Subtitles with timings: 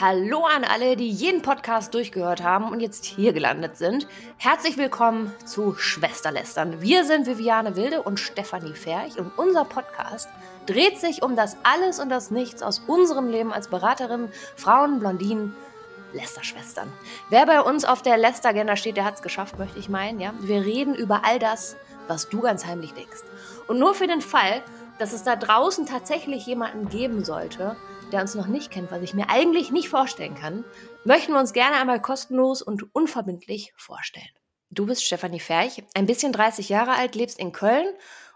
[0.00, 4.06] Hallo an alle, die jeden Podcast durchgehört haben und jetzt hier gelandet sind.
[4.36, 6.80] Herzlich willkommen zu Schwesterlästern.
[6.80, 10.28] Wir sind Viviane Wilde und Stefanie Ferch und unser Podcast
[10.66, 15.56] dreht sich um das Alles und das Nichts aus unserem Leben als Beraterin, Frauen, Blondinen,
[16.12, 16.92] Lästerschwestern.
[17.30, 20.20] Wer bei uns auf der Lästeragenda steht, der hat es geschafft, möchte ich meinen.
[20.20, 20.32] Ja?
[20.40, 21.76] Wir reden über all das,
[22.06, 23.22] was du ganz heimlich denkst.
[23.66, 24.62] Und nur für den Fall,
[24.98, 27.76] dass es da draußen tatsächlich jemanden geben sollte,
[28.12, 30.64] der uns noch nicht kennt, was ich mir eigentlich nicht vorstellen kann,
[31.04, 34.28] möchten wir uns gerne einmal kostenlos und unverbindlich vorstellen.
[34.70, 37.86] Du bist Stefanie Ferch, ein bisschen 30 Jahre alt, lebst in Köln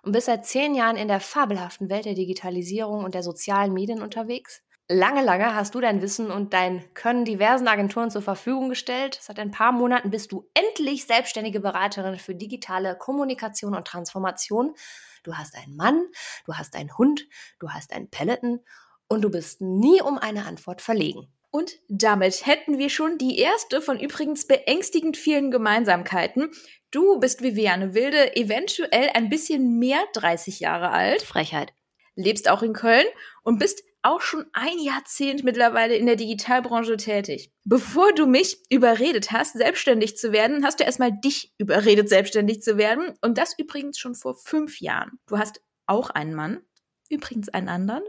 [0.03, 4.03] und bist seit zehn Jahren in der fabelhaften Welt der Digitalisierung und der sozialen Medien
[4.03, 4.63] unterwegs.
[4.93, 9.19] Lange, lange hast du dein Wissen und dein Können diversen Agenturen zur Verfügung gestellt.
[9.23, 14.75] Seit ein paar Monaten bist du endlich selbstständige Beraterin für digitale Kommunikation und Transformation.
[15.23, 16.05] Du hast einen Mann,
[16.45, 17.27] du hast einen Hund,
[17.59, 18.61] du hast einen Peloton
[19.09, 21.33] und du bist nie um eine Antwort verlegen.
[21.51, 26.51] Und damit hätten wir schon die erste von übrigens beängstigend vielen Gemeinsamkeiten.
[26.91, 31.23] Du bist Viviane Wilde, eventuell ein bisschen mehr 30 Jahre alt.
[31.23, 31.73] Frechheit.
[32.15, 33.07] Lebst auch in Köln
[33.43, 37.53] und bist auch schon ein Jahrzehnt mittlerweile in der Digitalbranche tätig.
[37.65, 42.77] Bevor du mich überredet hast, selbstständig zu werden, hast du erstmal dich überredet, selbstständig zu
[42.77, 43.17] werden.
[43.21, 45.19] Und das übrigens schon vor fünf Jahren.
[45.27, 46.61] Du hast auch einen Mann,
[47.09, 48.03] übrigens einen anderen.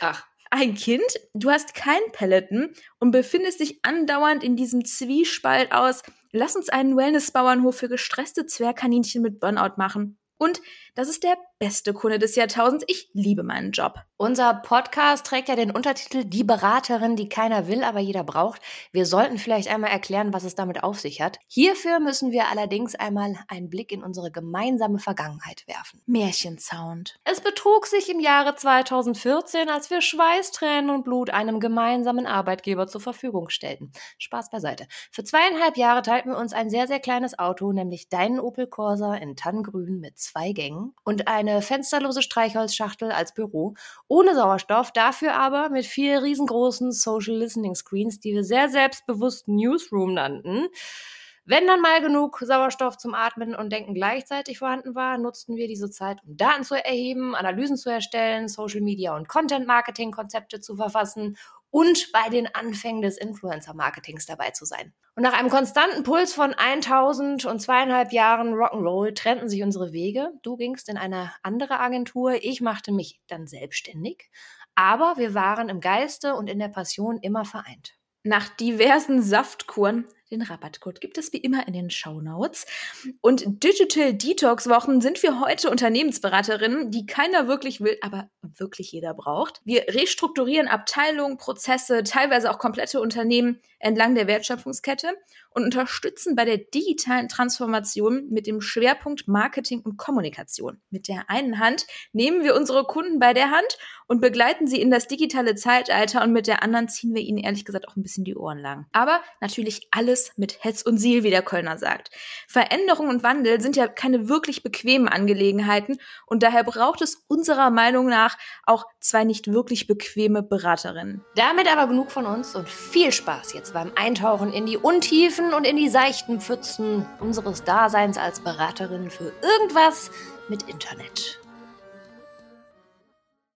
[0.00, 6.02] Ach ein Kind, du hast kein Peloton und befindest dich andauernd in diesem Zwiespalt aus,
[6.30, 10.16] lass uns einen Wellness-Bauernhof für gestresste Zwergkaninchen mit Burnout machen.
[10.38, 10.60] Und
[10.94, 12.84] das ist der beste Kunde des Jahrtausends.
[12.88, 13.94] Ich liebe meinen Job.
[14.18, 18.60] Unser Podcast trägt ja den Untertitel Die Beraterin, die keiner will, aber jeder braucht.
[18.92, 21.38] Wir sollten vielleicht einmal erklären, was es damit auf sich hat.
[21.46, 26.02] Hierfür müssen wir allerdings einmal einen Blick in unsere gemeinsame Vergangenheit werfen.
[26.04, 27.16] Märchensound.
[27.24, 32.88] Es betrug sich im Jahre 2014, als wir Schweiß, Tränen und Blut einem gemeinsamen Arbeitgeber
[32.88, 33.90] zur Verfügung stellten.
[34.18, 34.86] Spaß beiseite.
[35.10, 39.14] Für zweieinhalb Jahre teilten wir uns ein sehr, sehr kleines Auto, nämlich deinen Opel Corsa
[39.14, 43.74] in Tannengrün mit zwei Gängen und eine fensterlose Streichholzschachtel als Büro,
[44.08, 50.14] ohne Sauerstoff, dafür aber mit vier riesengroßen Social Listening Screens, die wir sehr selbstbewusst Newsroom
[50.14, 50.68] nannten.
[51.46, 55.90] Wenn dann mal genug Sauerstoff zum Atmen und Denken gleichzeitig vorhanden war, nutzten wir diese
[55.90, 60.74] Zeit, um Daten zu erheben, Analysen zu erstellen, Social Media und Content Marketing Konzepte zu
[60.76, 61.36] verfassen
[61.74, 64.92] und bei den Anfängen des Influencer-Marketings dabei zu sein.
[65.16, 70.30] Und nach einem konstanten Puls von 1000 und zweieinhalb Jahren Rock'n'Roll trennten sich unsere Wege.
[70.42, 74.30] Du gingst in eine andere Agentur, ich machte mich dann selbstständig.
[74.76, 77.94] Aber wir waren im Geiste und in der Passion immer vereint.
[78.22, 82.66] Nach diversen Saftkuren den Rabattcode gibt es wie immer in den Show Notes.
[83.20, 89.14] Und Digital Detox Wochen sind für heute Unternehmensberaterinnen, die keiner wirklich will, aber wirklich jeder
[89.14, 89.60] braucht.
[89.64, 95.12] Wir restrukturieren Abteilungen, Prozesse, teilweise auch komplette Unternehmen entlang der Wertschöpfungskette
[95.50, 100.80] und unterstützen bei der digitalen Transformation mit dem Schwerpunkt Marketing und Kommunikation.
[100.90, 104.90] Mit der einen Hand nehmen wir unsere Kunden bei der Hand und begleiten sie in
[104.90, 108.24] das digitale Zeitalter und mit der anderen ziehen wir ihnen ehrlich gesagt auch ein bisschen
[108.24, 108.86] die Ohren lang.
[108.92, 112.10] Aber natürlich alles mit Hetz und Siel, wie der Kölner sagt.
[112.48, 118.06] Veränderung und Wandel sind ja keine wirklich bequemen Angelegenheiten und daher braucht es unserer Meinung
[118.06, 121.24] nach auch zwei nicht wirklich bequeme Beraterinnen.
[121.36, 125.66] Damit aber genug von uns und viel Spaß jetzt beim Eintauchen in die Untiefen und
[125.66, 130.10] in die seichten Pfützen unseres Daseins als Beraterin für irgendwas
[130.48, 131.43] mit Internet.